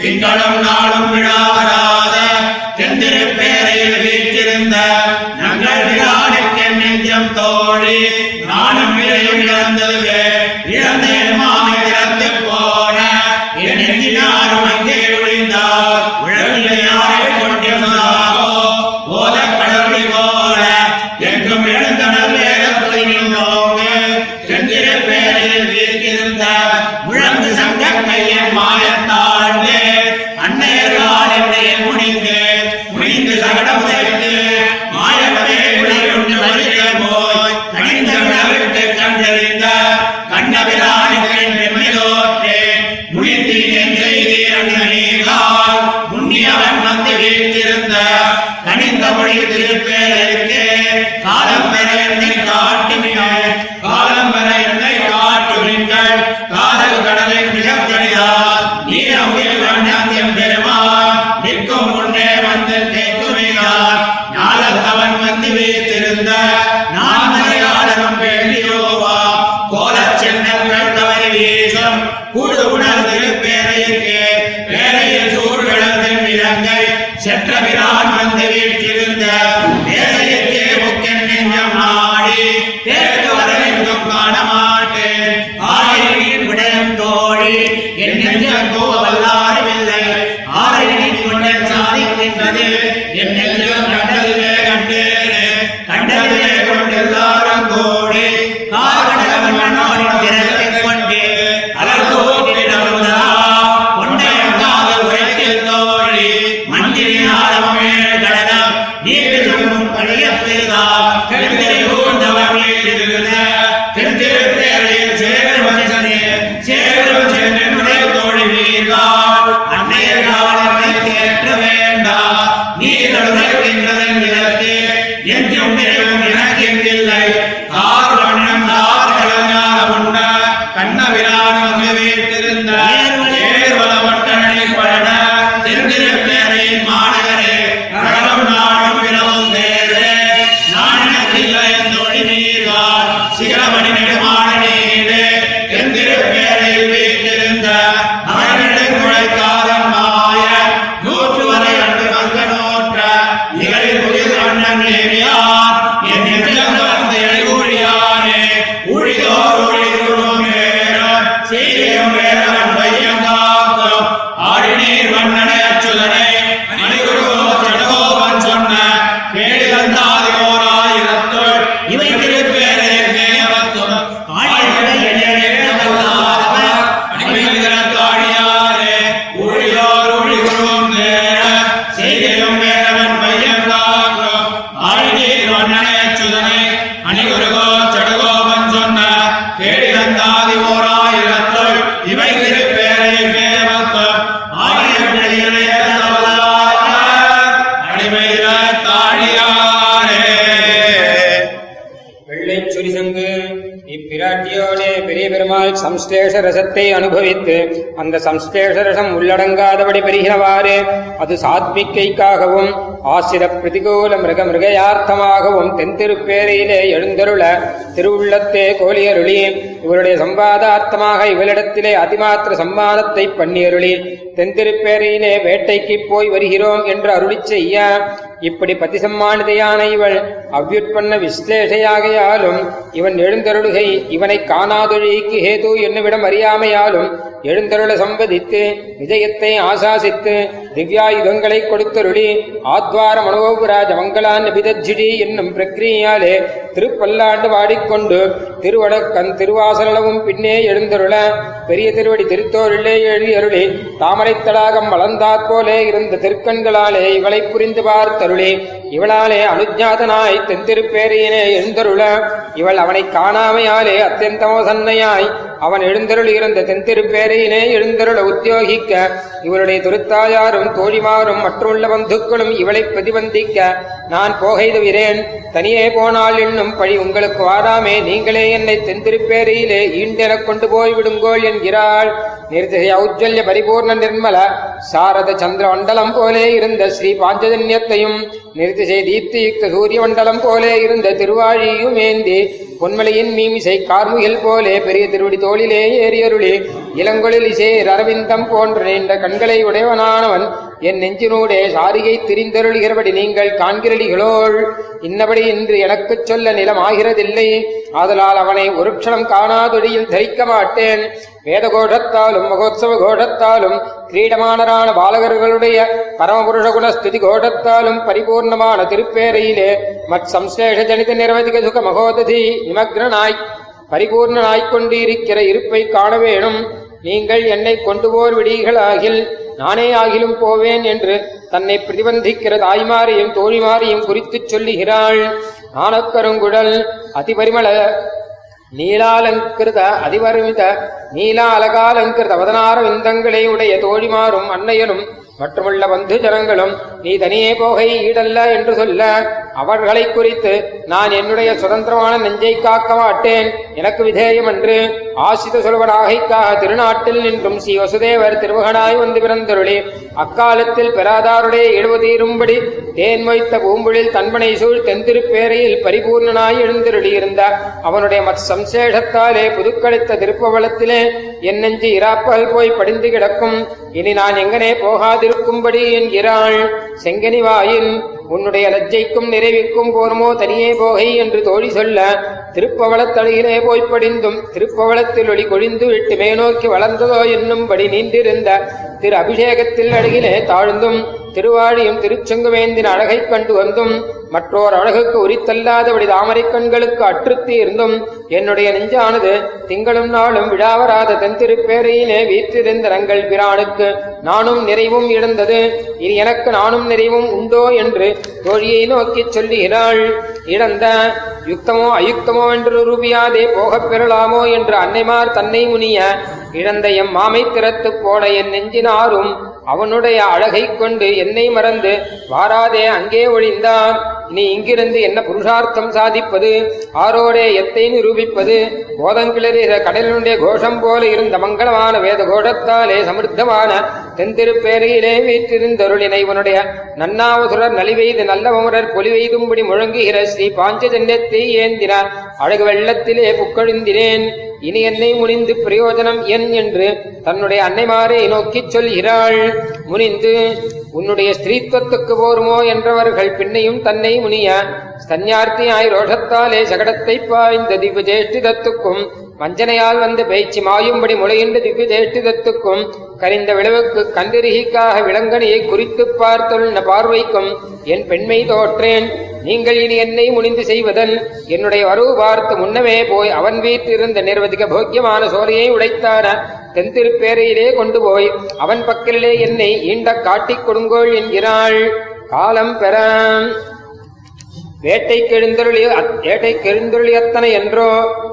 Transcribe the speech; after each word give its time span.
திங்களும் 0.00 0.58
நாளும் 0.64 1.08
விழாவராத 1.12 2.14
எந்திருப்பேரையில் 2.84 3.98
வீற்றிருந்த 4.02 4.76
நங்கள் 5.40 5.82
விழாடுக்கு 5.88 6.66
நெஞ்சம் 6.78 7.30
தோழி 7.34 7.98
நானும் 8.46 8.94
விலையும் 8.96 9.42
இழந்ததுவே 9.44 10.22
இழந்தேன் 10.70 11.32
மாமி 11.38 11.74
இறந்து 11.86 12.28
போன. 12.40 12.96
எனக்கினாரும் 13.64 14.68
அங்கே 14.70 14.98
விழுந்தார் 15.14 16.06
விழவில்லை 16.24 16.78
யாரை 16.80 17.20
கொண்டிருந்தாரோ 17.32 18.48
போத 19.08 19.36
கடவுளை 19.52 20.02
போல 20.08 20.62
எங்கும் 21.28 21.66
எழுந்த 21.72 21.99
மொழி 49.16 49.38
திருப்பேருக்கு 49.38 50.64
காலம் 51.22 51.70
பெற 51.70 51.88
என்னை 52.08 52.32
காட்டுங்கள். 52.44 53.48
காலம் 53.82 54.32
பெற 54.32 54.48
என்னை 54.68 54.94
காட்டுங்கள். 55.08 56.18
காதல் 56.50 57.04
கடலை 57.04 57.40
மிகப்படியார் 57.44 58.66
நீர 58.86 59.18
உயிர் 59.34 59.62
வண்ணாந்தியம் 59.64 60.34
பெறுவார். 60.34 61.42
நிற்கும் 61.42 61.94
முன்னே 61.94 62.30
வந்து 62.34 62.78
in 123.52 123.84
the 123.84 124.19
में 198.12 198.36
ताड़िया। 198.84 199.69
ஈராட்டியோடே 204.20 204.88
பெரிய 205.04 205.26
பெருமாள் 205.28 205.70
சம்ஸ்லேஷ 205.82 206.40
ரசத்தை 206.40 206.84
அனுபவித்து 206.96 207.54
அந்த 207.96 208.16
சம்ஸ்லேஷ 208.18 208.82
ரசம் 208.82 209.10
உள்ளடங்காதபடி 209.14 210.00
பெருகினவாறு 210.00 210.74
அது 211.20 211.34
சாத்விக்கைக்காகவும் 211.44 212.70
ஆசிர 213.10 213.44
பிரதிகூல 213.54 214.14
மிருக 214.16 214.44
மிருகயார்த்தமாகவும் 214.44 215.70
தென்திருப்பேரையிலே 215.78 216.80
எழுந்தருள 216.90 217.44
திருவுள்ளத்தே 217.94 218.66
கோலியருளி 218.80 219.36
இவருடைய 219.84 220.14
சம்பாதார்த்தமாக 220.16 221.20
இவளிடத்திலே 221.26 221.92
அதிமாத்திர 221.96 222.54
சம்மானத்தை 222.54 223.24
பண்ணியருளி 223.38 223.94
தென்திருப்பேரையிலே 224.36 225.32
வேட்டைக்குப் 225.44 226.08
போய் 226.10 226.28
வருகிறோம் 226.28 226.84
என்று 226.86 227.10
அருளி 227.12 227.38
செய்ய 227.44 227.78
இப்படி 228.40 228.74
பதிசம்மானிதையான 228.74 229.80
இவள் 229.90 230.16
அவ்யுட்பண்ண 230.58 231.16
விஸ்லேஷையாகையாலும் 231.20 232.60
இவன் 232.92 233.16
எழுந்தருளுகை 233.18 233.86
இவனை 234.10 234.38
காணாதொழிக்கு 234.44 235.38
ஹேது 235.38 235.70
என்னுவிடம் 235.80 236.22
அறியாமையாலும் 236.22 237.10
எழுந்தருள 237.44 237.92
சம்பதித்து 237.96 238.60
விஜயத்தை 238.98 239.50
ஆசாசித்து 239.62 240.34
திவ்யாயுதங்களை 240.74 241.58
கொடுத்தருளி 241.62 242.26
ஆத்வார 242.68 243.16
மனோபுராஜ 243.20 243.90
மங்களான் 243.94 244.48
விதஜிடி 244.50 245.08
என்னும் 245.18 245.50
பிரக்ரியாலே 245.54 246.34
திருப்பல்லாண்டு 246.74 247.48
வாடிக்கொண்டு 247.48 248.18
திருவடக்கன் 248.60 249.30
திருவாசலவும் 249.36 250.20
பின்னே 250.24 250.56
எழுந்தருள 250.64 251.14
பெரிய 251.68 251.88
திருவடி 251.92 252.24
திருத்தோரிலே 252.24 252.94
எழுதி 253.04 253.32
அருளி 253.34 253.64
தாமரைத் 253.98 254.44
தடாகம் 254.44 254.90
வளர்ந்தாற் 254.90 255.46
போலே 255.48 255.78
இருந்த 255.86 256.16
திருக்கண்களாலே 256.16 257.04
இவளை 257.14 257.42
புரிந்து 257.46 257.82
பார்த்தருளி 257.82 258.52
இவளாலே 258.90 259.40
அனுஜாதனாய் 259.46 260.44
தென்திருப்பேரையினே 260.48 261.44
எழுந்தருள 261.52 262.02
இவள் 262.54 262.76
அவனை 262.76 263.04
காணாமையாலே 263.10 263.96
அத்தியந்தமோ 264.02 264.58
சன்னையாய் 264.64 265.28
அவன் 265.60 265.80
எழுந்தருள் 265.80 266.28
இருந்த 266.28 266.60
தென்திருப்பேரையினே 266.60 267.62
எழுந்தருள 267.76 268.20
உத்தியோகிக்க 268.32 268.92
இவருடைய 269.42 269.80
துருத்தாயாரும் 269.80 270.70
தோழிமாரும் 270.78 271.42
மற்றுள்ள 271.42 271.86
பந்துக்களும் 271.88 272.52
இவளை 272.58 272.82
பிரதிபந்திக்க 272.84 273.58
நான் 274.08 274.34
போகைதுவிரேன் 274.42 275.20
தனியே 275.52 275.90
போனால் 275.90 276.38
என்னும் 276.38 276.76
பழி 276.76 276.96
உங்களுக்கு 276.96 277.42
வாராமே 277.44 277.94
நீங்களே 278.02 278.50
என்னை 278.50 278.76
தென்திருப்பேரையிலே 278.78 279.80
ஈண்டெனக் 280.02 280.44
கொண்டு 280.44 280.68
போய் 280.68 280.94
விடுங்கோள் 280.94 281.42
என்கிறாள். 281.42 282.10
நிர்திசை 282.50 282.88
ஔஜ்வல்ய 282.94 283.42
பரிபூர்ண 283.46 283.92
நிர்மல 283.96 284.36
சாரத 284.90 285.30
சந்திர 285.36 285.64
மண்டலம் 285.68 286.12
போலே 286.14 286.44
இருந்த 286.54 286.82
ஸ்ரீ 286.96 287.10
பாஞ்சஜன்யத்தையும் 287.20 288.16
நிர்திசை 288.54 288.98
தீப்தியுக்த 289.08 289.70
சூரிய 289.70 290.00
மண்டலம் 290.00 290.40
போலே 290.40 290.72
இருந்த 290.82 291.14
திருவாழியும் 291.20 291.98
ஏந்தி 292.06 292.38
பொன்மலையின் 292.80 293.32
மீமிசை 293.34 293.76
கார்முகில் 293.82 294.42
போலே 294.42 294.74
பெரிய 294.80 295.06
திருவடி 295.08 295.38
தோளிலே 295.38 295.82
ஏறியருளி 296.00 296.52
இளங்கொழில் 296.94 297.48
இசேர் 297.50 297.90
அரவிந்தம் 297.90 298.46
போன்ற 298.48 298.84
நீண்ட 298.86 299.14
கண்களை 299.16 299.58
உடையவனானவன் 299.64 300.46
என் 300.80 301.00
நெஞ்சினோடே 301.00 301.58
சாரிகை 301.76 302.14
திரிந்தருளுகிறபடி 302.26 303.12
நீங்கள் 303.12 303.50
காண்கிறடிகளோள் 303.50 304.56
இன்னபடி 305.00 305.46
இன்று 305.46 305.78
எனக்குச் 305.78 306.26
சொல்ல 306.26 306.52
நிலம் 306.52 306.78
ஆகிறதில்லை 306.78 307.64
ஆதலால் 307.92 308.36
அவனை 308.36 308.70
ஒரு 308.70 308.90
க்ஷணம் 308.92 309.26
காணாதொழியில் 309.26 310.08
தரிக்க 310.08 310.44
மாட்டேன். 310.44 311.02
வேத 311.44 311.68
கோஷத்தாலும் 311.68 312.48
மகோத்சவ 312.52 312.96
கோஷத்தாலும் 313.04 313.76
கிரீடமானரான 314.08 314.88
பாலகர்களுடைய 315.00 315.78
பரமபுருஷ 316.18 316.66
குணஸ்துதி 316.76 317.20
கோஷத்தாலும் 317.26 318.00
பரிபூர்ணமான 318.08 318.86
திருப்பேரையிலே 318.92 319.70
மத் 320.10 320.28
சம்சேஷ 320.32 320.84
ஜனித 320.84 321.14
நிரவதிக 321.14 321.62
சுக 321.62 321.80
மகோததி 321.80 322.42
நிமக்னாய் 322.68 323.36
பரிபூர்ணனாய்க் 323.90 324.70
கொண்டிருக்கிற 324.70 325.42
இருப்பை 325.42 325.88
காண 325.88 326.18
வேணும். 326.18 326.88
நீங்கள் 327.02 327.44
என்னை 327.44 327.82
கொண்டு 327.82 328.10
போர் 328.10 328.34
விடீர்களாகில் 328.38 329.20
நானே 329.60 329.86
ஆகிலும் 330.02 330.36
போவேன் 330.42 330.84
என்று 330.92 331.14
தன்னை 331.50 331.76
பிரதிபந்திக்கிற 331.78 332.54
தாய்மாரையும் 332.66 333.34
தோழிமாரையும் 333.38 334.06
குறித்துச் 334.06 334.48
சொல்லுகிறாள். 334.52 335.22
ஆனக்கருங்குழல் 335.84 336.74
அதிபரிமள 337.20 337.66
நீலாலங்கிருத 338.78 339.80
அதிபரிமித 340.06 340.60
நீலாலகாலங்கிருத 341.14 342.34
அவதனார 342.36 342.76
விந்தங்களை 342.86 343.42
உடைய 343.54 343.72
தோழிமாரும் 343.86 344.48
அன்னையனும் 344.56 345.02
மற்றுமுள்ள 345.40 345.84
பந்து 345.92 346.14
ஜனங்களும் 346.24 346.74
நீ 347.04 347.12
தனியே 347.24 347.52
போகை 347.60 347.86
ஈடல்ல 348.06 348.40
என்று 348.56 348.72
சொல்ல 348.80 349.02
அவர்களை 349.62 350.02
குறித்து 350.10 350.52
நான் 350.92 351.12
என்னுடைய 351.18 351.50
சுதந்திரமான 351.62 352.12
நெஞ்சை 352.24 352.52
காக்க 352.66 352.90
மாட்டேன். 352.94 353.48
எனக்கு 353.80 354.02
விதேயம் 354.04 354.48
என்று 354.52 354.76
ஆசித 355.26 355.56
சொல்வனாகைக்காக 355.64 356.50
திருநாட்டில் 356.60 357.20
நின்றும் 357.26 357.58
ஸ்ரீ 357.64 357.74
வசுதேவர் 357.78 358.36
திருமகனாய் 358.42 358.98
வந்து 359.02 359.20
பிறந்தருளி. 359.20 359.76
அக்காலத்தில் 360.22 360.92
பெறாதாருடைய 360.98 361.64
எழுவதீரும்படி 361.80 362.56
தேன் 362.98 363.24
வைத்த 363.24 363.58
பூம்புழில் 363.64 364.14
தன்பனை 364.16 364.50
சூழ் 364.62 364.86
தென்திருப்பேரையில் 364.88 365.76
பரிபூர்ணனாய் 365.86 366.60
எழுந்திருளியிருந்த 366.64 367.42
அவனுடைய 367.88 368.20
மத் 368.28 368.46
சம்சேஷத்தாலே 368.50 369.44
புதுக்களித்த 369.58 370.18
திருப்பவளத்திலே 370.22 371.00
என் 371.50 371.60
நெஞ்சு 371.64 371.90
இராப்பகல் 372.00 372.50
போய் 372.54 372.76
படிந்து 372.78 373.10
கிடக்கும். 373.10 373.58
இனி 373.98 374.12
நான் 374.20 374.40
எங்கனே 374.44 374.72
இருக்கும்படி 375.30 375.82
என்கிறாள். 375.98 376.58
செங்கனிவாயின் 377.04 377.90
உன்னுடைய 378.28 378.64
லஜ்ஜைக்கும் 378.70 379.28
நிறைவிக்கும் 379.34 379.92
போருமோ 379.94 380.28
தனியே 380.36 380.70
போகை 380.72 381.06
என்று 381.16 381.38
தோழி 381.42 381.70
சொல்ல 381.70 382.00
திருப்பவளத்தழகிலே 382.54 383.56
போய் 383.64 383.90
படிந்தும் 383.92 384.38
திருப்பவளத்தில் 384.54 385.30
ஒளி 385.30 385.44
கொழிந்து 385.44 385.86
விட்டு 385.86 386.16
மேநோக்கி 386.16 386.68
வளர்ந்ததோ 386.74 387.18
என்னும்படி 387.36 387.86
நீண்டிருந்த 387.88 388.50
திரு 389.00 389.16
அபிஷேகத்தில் 389.16 389.92
அழகிலே 389.92 390.34
தாழ்ந்தும் 390.44 391.00
திருவாழியும் 391.34 392.00
திருச்செங்குவேந்தின் 392.00 392.84
அழகைக் 392.84 393.28
கண்டு 393.28 393.54
வந்தும் 393.54 393.92
மற்றோர் 394.30 394.74
அழகுக்கு 394.74 395.16
உரித்தல்லாதபடி 395.18 396.06
தாமரைக் 396.06 396.50
கண்களுக்கு 396.50 397.04
அற்றுத்தி 397.04 397.54
இருந்தும் 397.54 397.94
என்னுடைய 398.28 398.72
நெஞ்சானது 398.72 399.32
திங்களும் 399.66 400.06
நாளும் 400.06 400.50
விழாவராத 400.50 401.16
தென்திருப்பேரையிலே 401.22 402.26
வீற்றிருந்த 402.26 402.88
நங்கள் 402.88 403.22
பிரானுக்கு 403.28 403.88
நானும் 404.22 404.64
நிறைவும் 404.64 405.08
இழந்தது 405.10 405.60
இது 405.98 406.14
எனக்கு 406.14 406.50
நானும் 406.50 406.86
நிறைவும் 406.86 407.32
உண்டோ 407.32 407.70
என்று 407.76 408.08
தோழியை 408.44 408.86
நோக்கிச் 408.86 409.32
சொல்லுகிறாள். 409.32 410.02
இழந்த 410.46 410.86
யுக்தமோ 411.46 411.88
அயுக்தமோ 411.98 412.52
என்று 412.52 412.78
ரூபியாதே 412.86 413.54
போகப் 413.54 413.88
பெறலாமோ 413.90 414.52
என்று 414.52 414.76
அன்னைமார் 414.76 415.32
தன்னை 415.32 415.66
முனிய 415.66 415.98
இழந்த 416.52 416.88
எம் 416.88 417.12
மாமை 417.12 417.42
திறத்துப் 417.48 418.00
போன 418.02 418.28
என் 418.30 418.48
நெஞ்சினாரும் 418.48 419.30
அவனுடைய 419.64 420.24
அழகைக் 420.26 420.78
கொண்டு 420.78 421.16
என்னை 421.16 421.50
மறந்து 421.50 421.92
வாராதே 422.30 422.84
அங்கே 422.88 423.28
ஒழிந்தான் 423.28 423.96
நீ 424.30 424.42
இங்கிருந்து 424.50 425.00
என்ன 425.00 425.22
புருஷார்த்தம் 425.22 425.92
சாதிப்பது? 425.92 426.50
ஆரோடே 426.94 427.54
எத்தை 427.54 427.88
நிரூபிப்பது? 427.88 428.56
போதங்கிளறிற 428.98 429.72
கடலினுடைய 429.78 430.36
கோஷம் 430.38 430.80
போல 430.80 431.06
இருந்த 431.06 431.38
மங்களமான 431.38 431.98
வேத 431.98 432.24
கோஷத்தாலே 432.24 432.98
சமிருத்தமான 433.04 433.70
தென்திருப்பேரையிலே 434.16 435.14
வீற்றிருந்தருளினை 435.20 436.18
இவனுடைய 436.18 436.58
நன்னாவசுரர் 436.96 437.72
நலிவெய்து 437.72 438.24
நல்லவமுரர் 438.24 438.92
பொலிவெய்தும்படி 438.94 439.62
முழங்குகிற 439.62 440.24
ஸ்ரீ 440.24 440.48
பாஞ்சஜன்யத்தை 440.56 441.42
ஏந்தினார் 441.56 442.10
அழகு 442.38 442.64
வெள்ளத்திலே 442.64 443.32
புக்கழிந்தினேன் 443.32 444.26
இனி 444.60 444.80
என்னை 444.80 445.14
முனிந்து 445.14 445.54
பிரயோஜனம் 445.64 446.24
என் 446.24 446.52
என்று 446.52 446.96
தன்னுடைய 447.24 447.62
அன்னைமாரை 447.62 448.28
நோக்கிச் 448.28 448.76
சொல்கிறாள். 448.76 449.54
முனிந்து 449.90 450.58
உன்னுடைய 450.92 451.30
ஸ்திரீத்துவத்துக்கு 451.30 452.14
போருமோ? 452.16 452.64
என்றவர்கள் 452.64 453.36
பின்னையும் 453.36 453.82
தன்னை 453.82 454.18
முனிய 454.18 454.62
சந்நியார்த்தியாய் 455.08 455.88
ரோஷத்தாலே 455.88 456.64
சகடத்தை 456.64 457.28
பாய்ந்த 457.28 457.76
திவ்ய 457.76 458.00
ஜேஷ்டிதத்துக்கும் 458.00 459.08
வஞ்சனையால் 459.38 459.98
வந்து 459.98 460.26
பேச்சு 460.26 460.62
மாயும்படி 460.62 461.14
முளையின்ற 461.14 461.62
திவ்ய 461.62 461.86
ஜேஷ்டிதத்துக்கும் 461.86 462.92
கரிந்த 463.18 463.54
விளைவுக்கு 463.54 464.12
கந்திரிகிக்காக 464.14 465.02
விலங்கனியை 465.02 465.68
குறித்துப் 465.68 466.18
பார்த்துள்ள 466.18 466.80
பார்வைக்கும் 466.80 467.56
என் 467.84 468.06
பெண்மை 468.06 468.44
தோற்றேன். 468.44 469.28
நீங்கள் 469.42 469.80
இனி 469.80 469.96
என்னை 469.96 470.30
முனிந்து 470.30 470.60
செய்வதன் 470.60 471.26
என்னுடைய 471.46 471.86
வரவு 471.86 472.16
பார்த்து 472.16 472.56
முன்னமே 472.56 473.04
போய் 473.04 473.30
அவன் 473.30 473.60
வீட்டிலிருந்த 473.60 474.22
நிர்வதிக 474.22 474.68
போக்கியமான 474.70 475.28
சோலையை 475.28 475.70
உடைத்தான 475.70 476.26
தென்திருப்பேரையிலே 476.74 477.74
கொண்டு 477.74 478.00
போய் 478.00 478.30
அவன் 478.58 478.82
பக்கலிலே 478.86 479.40
என்னை 479.40 479.70
ஈண்ட 479.88 480.20
காட்டிக் 480.20 480.68
கொடுங்கோள் 480.68 481.14
என்கிறாள். 481.14 481.80
காலம் 482.28 482.78
பெற. 482.78 482.96
வேட்டைக்கு 484.82 486.62
எழுந்தருளி 486.62 487.14
அத்தனை 487.14 487.52
என்றோ 487.52 487.88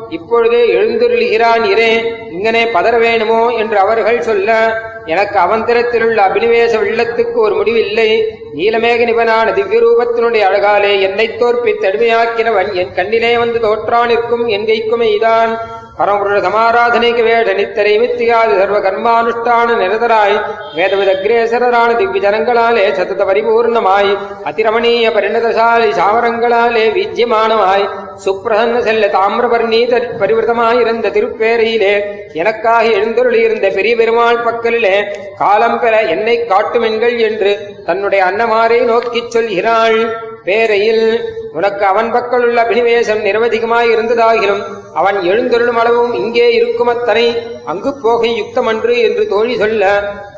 இப்பொழுது 0.09 0.57
எழுந்துருளுகிறான் 0.65 1.63
இரே 1.69 1.91
இங்கனே 2.31 2.63
பதற 2.73 2.99
வேணுமோ 2.99 3.49
என்று 3.49 3.77
அவர்கள் 3.77 4.21
சொல்ல 4.21 4.81
எனக்கு 5.05 5.39
அவந்தரத்திலுள்ள 5.39 6.17
அபினிவேச 6.27 6.73
வெள்ளத்துக்கு 6.79 7.33
ஒரு 7.33 7.55
முடிவில்லை. 7.55 8.27
நீலமேக 8.55 9.05
நிபனான 9.09 9.53
திவ்ய 9.53 9.79
ரூபத்தினுடைய 9.81 10.43
அழகாலே 10.49 11.01
என்னை 11.01 11.37
தோற்பி 11.37 11.71
தடுமையாக்கினவன் 11.71 12.73
என் 12.73 12.93
கண்ணிலே 12.93 13.37
வந்து 13.37 13.59
தோற்றானிற்கும் 13.59 14.47
என் 14.47 14.65
கைக்குமே 14.65 15.09
இதான். 15.17 15.57
பரமபுருஷ 15.99 16.39
சமாராதனைக்கு 16.45 17.23
வேஷ 17.27 17.53
நித்தரை 17.53 17.99
வித்தியாதி 17.99 18.53
சர்வ 18.57 18.79
கர்மானுஷ்டான 18.79 19.69
நிரதராய் 19.81 20.35
வேதவிதக்ரேசரான 20.75 21.95
திவ்ய 21.95 22.29
ஜனங்களாலே 22.29 22.83
பரிபூர்ணமாய். 23.29 24.11
அதிரமணீய 24.43 25.07
பரிணதசாலி 25.15 25.89
சாமரங்களாலே 25.99 26.85
வீஜ்யமானமாய். 26.97 27.87
சுப்பிரசன்ன 28.25 28.79
செல்ல 28.79 29.07
தாமிரபர்ணி 29.07 29.81
பரிவிரதமாயிருந்த 30.21 31.11
திருப்பேரையிலே 31.17 31.93
எனக்காக 32.33 32.85
எழுந்தருளியிருந்த 32.87 33.73
பெரிய 33.73 33.95
பெருமாள் 33.95 34.43
பக்கலிலே 34.43 34.95
காலம் 35.37 35.79
பெற 35.79 36.01
என்னை 36.01 36.39
காட்டுமென்கள் 36.39 37.19
என்று 37.19 37.57
தன்னுடைய 37.85 38.23
அன்னமாரை 38.25 38.81
நோக்கிச் 38.83 39.37
சொல்கிறாள். 39.37 39.99
பேரையில் 40.43 41.23
உனக்கு 41.57 41.83
அவன் 41.85 42.09
பக்கலுள்ள 42.11 42.57
அபினிவேசம் 42.63 43.21
நிரவதிகமாய் 43.21 43.91
இருந்ததாகிலும் 43.93 44.63
அவன் 44.93 45.17
எழுந்தொருளும் 45.23 45.79
அளவும் 45.79 46.13
இங்கே 46.13 46.47
இருக்கும் 46.53 46.91
அத்தனை 46.93 47.25
அங்கு 47.65 47.91
போகை 47.95 48.31
யுக்தமன்று 48.37 48.93
என்று 49.01 49.23
தோழி 49.27 49.55
சொல்ல 49.55 49.85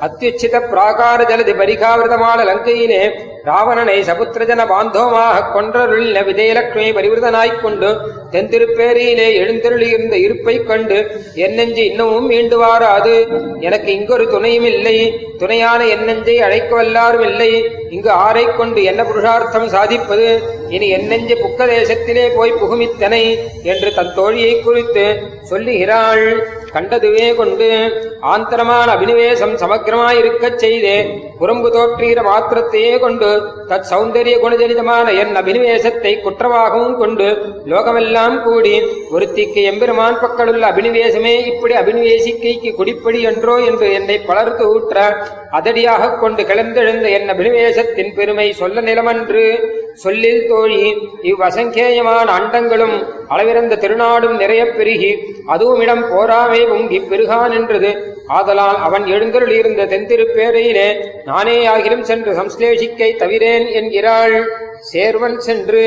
அத்தியுச்சித 0.02 0.62
பிராகார 0.68 1.20
ஜலதி 1.24 1.54
பரிகாவிரதமான 1.54 2.40
லங்கையிலே 2.44 3.02
ராவணனை 3.46 3.98
சபுத்திரஜன 4.04 4.64
பாந்தோமாக 4.68 5.46
கொன்றருள் 5.52 6.08
விஜயலட்சுமி 6.30 6.88
பரிவிரதனாய்க் 6.92 7.62
கொண்டு 7.62 7.90
தென்திருப்பேரியிலே 8.32 9.28
எழுந்தருளியிருந்த 9.36 10.14
இருப்பைக் 10.14 10.68
கண்டு 10.68 11.12
என் 11.36 11.54
நெஞ்சு 11.54 11.86
இன்னமும் 11.86 12.26
மீண்டு 12.26 12.64
வாராது. 12.64 13.42
எனக்கு 13.60 13.94
இங்கொரு 13.94 14.30
துணையும் 14.30 14.66
இல்லை. 14.66 15.20
துணையான 15.38 15.88
என் 15.88 16.04
நெஞ்சை 16.04 16.42
அழைக்க 16.42 16.84
வல்லாரும் 16.84 17.22
இல்லை. 17.22 17.66
இங்கு 17.90 18.10
ஆரைக் 18.10 18.56
கொண்டு 18.56 18.84
என்ன 18.84 19.04
புருஷார்த்தம் 19.04 19.70
சாதிப்பது? 19.70 20.40
இனி 20.70 20.90
என் 20.90 21.08
நெஞ்சு 21.08 21.36
புக்க 21.36 21.62
தேசத்திலே 21.62 22.36
போய் 22.36 22.52
புகுமித்தனை 22.52 23.38
என்று 23.64 23.94
தன் 23.94 24.14
தோழியை 24.16 24.64
குறித்து 24.64 25.22
சொல்லுகிறாள். 25.42 26.48
கண்டதுவே 26.74 27.36
கொண்டு 27.36 27.92
ஆந்தரமான 28.22 28.94
அபினிவேசம் 28.94 29.56
சமக்கிரமாயிருக்கச் 29.56 30.56
செய்தே. 30.56 31.06
புறம்பு 31.40 31.70
தோற்றுகிற 31.70 32.22
மாத்திரத்தையே 32.22 33.00
கொண்டு 33.00 33.42
தத் 33.70 33.84
சௌந்தரிய 33.90 34.38
குணஜனிதமான 34.38 35.18
என் 35.20 35.36
அபினிவேசத்தை 35.36 36.22
குற்றமாகவும் 36.22 36.96
கொண்டு 36.96 37.38
லோகமெல்லாம் 37.66 38.18
கூடி 38.28 38.82
ஒருத்திக்கு 39.12 39.54
எம்பெருமான் 39.54 40.20
பக்கலுள்ள 40.20 40.66
அபினிவேசமே 40.72 41.46
இப்படி 41.46 41.74
அபினிவேசிக்கைக்கு 41.74 42.76
குடிப்படி 42.76 43.22
என்றோ 43.22 43.56
என்று 43.56 43.94
என்னை 43.94 44.18
பலருக்கு 44.18 44.80
ஊற்ற 44.80 45.26
அதடியாகக் 45.52 46.20
கொண்டு 46.20 46.44
கிளர்ந்தெழுந்த 46.44 47.10
என் 47.10 47.30
அபினிவேசத்தின் 47.30 48.14
பெருமை 48.16 48.52
சொல்ல 48.52 48.82
நிலமன்று. 48.82 49.60
சொல்லில் 49.94 50.48
தோழி 50.48 50.94
இவ்வசங்கேயமான 51.24 52.30
அண்டங்களும் 52.40 53.06
அளவிறந்த 53.30 53.76
திருநாடும் 53.76 54.38
நிறையப் 54.38 54.78
பெருகி 54.78 55.18
அதுவும் 55.46 55.80
இடம் 55.80 56.04
போராமே 56.04 56.68
உங்கி 56.68 57.00
பெருகான் 57.00 57.54
என்றது. 57.54 58.18
ஆதலால் 58.28 58.78
அவன் 58.78 59.06
எழுந்தருள் 59.06 59.52
இருந்த 59.52 59.86
தென்திருப்பேரையிலே 59.86 61.06
நானே 61.26 61.68
ஆகிலும் 61.68 62.02
சென்று 62.02 62.32
சம்ஸ்லேஷிக்கை 62.32 63.16
தவிரேன் 63.16 63.72
என்கிறாள். 63.72 64.68
சேர்வன் 64.86 65.38
சென்று 65.40 65.84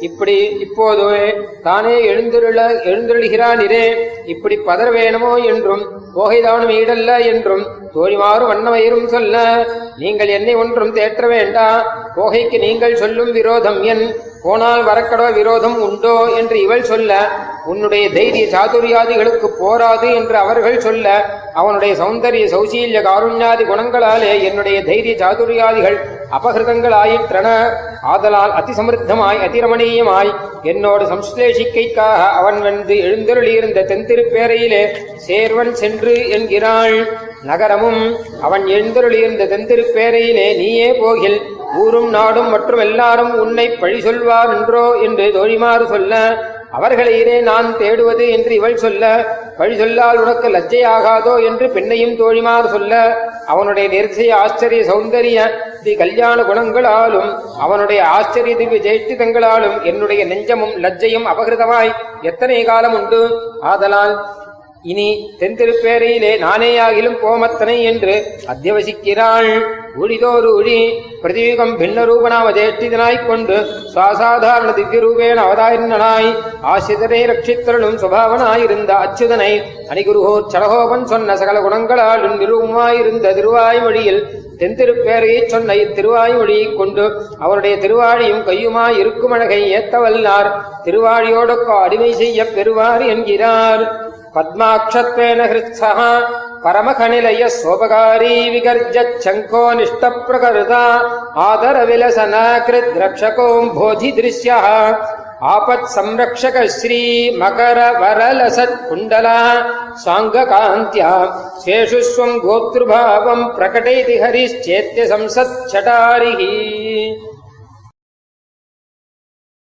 இப்படி 0.00 0.36
இப்போது 0.64 1.06
தானே 1.62 1.94
எழுந்துருள 2.10 2.60
எழுந்தருளுகிறானிரே 2.84 3.84
இப்படி 4.26 4.56
பதற 4.66 4.88
வேணுமோ 4.92 5.32
என்றும் 5.44 5.84
போகைதானும் 6.14 6.74
ஈடல்ல 6.74 7.12
என்றும் 7.30 7.64
தோழிமாறு 7.94 8.44
வண்ணமயிரும் 8.46 9.08
சொல்ல 9.08 9.36
நீங்கள் 9.96 10.28
என்னை 10.28 10.54
ஒன்றும் 10.54 10.94
தேற்ற 10.94 11.26
வேண்டா 11.28 11.66
போகைக்கு 12.16 12.58
நீங்கள் 12.60 12.96
சொல்லும் 12.96 13.32
விரோதம் 13.32 13.80
என் 13.84 14.04
போனால் 14.42 14.82
வரக்கடோ 14.82 15.26
விரோதம் 15.36 15.76
உண்டோ? 15.84 16.14
என்று 16.38 16.56
இவள் 16.60 16.82
சொல்ல 16.84 17.12
உன்னுடைய 17.66 18.04
தைரிய 18.12 18.46
சாதுரியாதிகளுக்கு 18.46 19.48
போராது 19.60 20.08
என்று 20.14 20.36
அவர்கள் 20.36 20.76
சொல்ல 20.78 21.06
அவனுடைய 21.54 21.92
சௌந்தரிய 21.94 22.46
சௌசீல்ய 22.52 23.00
காருண்யாதி 23.02 23.64
குணங்களாலே 23.64 24.32
என்னுடைய 24.48 24.78
தைரிய 24.82 25.14
சாதுரியாதிகள் 25.18 25.96
அபகிருதங்களாயிற்றன 26.36 27.48
ஆதலால் 28.12 28.52
அதிசமிருத்தமாய் 28.52 29.40
அதிரமணீயமாய் 29.46 30.30
என்னோடு 30.62 31.04
சம்ஸ்லேஷிக்கைக்காக 31.04 32.20
அவன் 32.40 32.58
வந்து 32.60 32.94
எழுந்தருளியிருந்த 33.08 33.84
தென்திருப்பேரையிலே 33.90 34.82
சேர்வன் 35.26 35.72
சென்று 35.82 36.14
என்கிறாள். 36.28 36.96
நகரமும் 37.42 38.02
அவன் 38.40 38.64
எழுந்தருளியிருந்த 38.66 39.46
தென்திருப்பேரையிலே 39.52 40.48
நீயே 40.56 40.90
போகில். 41.02 41.38
ஊரும் 41.76 42.10
நாடும் 42.10 42.50
மற்றும் 42.50 42.78
எல்லாரும் 42.78 43.32
உன்னை 43.38 43.68
பழி 43.82 44.00
சொல்வார் 44.00 44.52
என்றோ 44.56 44.84
என்று 45.06 45.24
தோழிமாறு 45.36 45.86
சொல்ல 45.86 46.14
அவர்களையிலே 46.72 47.40
நான் 47.40 47.68
தேடுவது 47.78 48.24
என்று 48.36 48.52
இவள் 48.54 48.76
சொல்ல 48.76 49.04
வழி 49.58 49.76
சொல்லால் 49.76 50.20
உனக்கு 50.22 50.48
லஜ்ஜையாகாதோ 50.48 51.34
என்று 51.48 51.66
பெண்ணையும் 51.66 52.16
தோழிமாறு 52.18 52.68
சொல்ல 52.68 52.94
அவனுடைய 53.46 53.88
நெரிசைய 53.88 54.32
ஆச்சரிய 54.34 54.82
சௌந்தரிய 54.90 55.38
தி 55.82 55.94
கல்யாண 55.94 56.42
குணங்களாலும் 56.42 57.30
அவனுடைய 57.58 58.00
ஆச்சரிய 58.04 58.56
திவ்ய 58.56 58.80
ஜெயிஷ்டிதங்களாலும் 58.86 59.82
என்னுடைய 59.82 60.24
நெஞ்சமும் 60.24 60.74
லஜ்ஜையும் 60.76 61.28
அபகிருதமாய் 61.32 61.92
எத்தனை 62.22 62.64
காலம் 62.64 62.94
உண்டு? 62.94 63.20
ஆதலால் 63.60 64.14
இனி 64.82 65.08
தென்திருப்பேரையிலே 65.40 66.32
நானேயாகிலும் 66.38 67.20
போமத்தனை 67.22 67.82
என்று 67.82 68.14
அத்தியவசிக்கிறாள். 68.46 69.50
ஊழிதோறு 70.00 70.48
ஊழி 70.52 70.78
பிரதீகம் 71.22 71.74
பின்ன 71.80 71.98
ரூபனாம 72.04 73.26
கொண்டு 73.26 73.56
சுவாசாதாரண 73.94 74.74
திவ்ய 74.74 75.00
ரூபேண 75.00 75.38
அவதாரிணனாய் 75.44 76.30
ஆசிரியரை 76.62 77.20
ரட்சித்தருளும் 77.26 77.98
சுபாவனாயிருந்த 78.02 78.92
அச்சுதனை 79.04 79.62
அணிகுருகோர் 79.88 80.50
சடகோபன் 80.52 81.04
சொன்ன 81.04 81.36
சகல 81.36 81.60
குணங்களாலும் 81.60 82.36
நிரூபமாயிருந்த 82.40 83.34
திருவாய்மொழியில் 83.34 84.22
தென்திருப்பேரையை 84.58 85.46
சொன்ன 85.46 85.74
இத்திருவாய்மொழியைக் 85.74 86.76
கொண்டு 86.76 87.04
அவருடைய 87.38 87.76
திருவாழியும் 87.76 88.44
கையுமாய் 88.46 88.98
இருக்கும் 88.98 89.30
அழகை 89.30 89.74
ஏத்தவல்லார். 89.76 90.50
திருவாழியோடொக்க 90.84 91.80
அடிமை 91.82 92.12
செய்ய 92.12 92.46
பெறுவார் 92.46 93.02
என்கிறார். 93.02 94.12
ಪರಮಖನಿಲಯ 96.64 97.44
ಸ್ವೋಪಕಾರಿ 97.54 98.34
ವಿಗರ್ಜ 98.50 98.98
ಶಂಕೋನಿಷ್ಟ 99.24 100.04
ಪ್ರಕೃತ 100.26 100.74
ಆದರ 101.44 101.78
ವಿಲಸನ 101.84 102.36
ಕೃದ್ರಕ್ಷಕೋಂಬೋಧಿ 102.66 104.10
ದೃಶ್ಯ 104.16 104.50
ಆಪತ್ 105.46 105.88
ಸಂರಕ್ಷಕ 105.88 106.56
ಶ್ರೀ 106.74 107.00
ಮಕರ 107.38 107.78
ವರಲಸತ್ 107.94 108.78
ಕುಂಡಲ 108.88 109.28
ಸಾಂಗಕಾಂತ್ಯ 110.04 111.02
ಸ್ವೇಷು 111.58 112.00
ಸ್ವಂ 112.06 112.32
ಗೋತೃಭಾವಂ 112.44 113.40
ಪ್ರಕಟೈತಿ 113.56 114.16
ಹರಿಶ್ಚೇತ್ಯ 114.16 115.04
ಸಂಸತ್ 115.06 115.58
ಚಟಾರಿಹಿ 115.70 116.52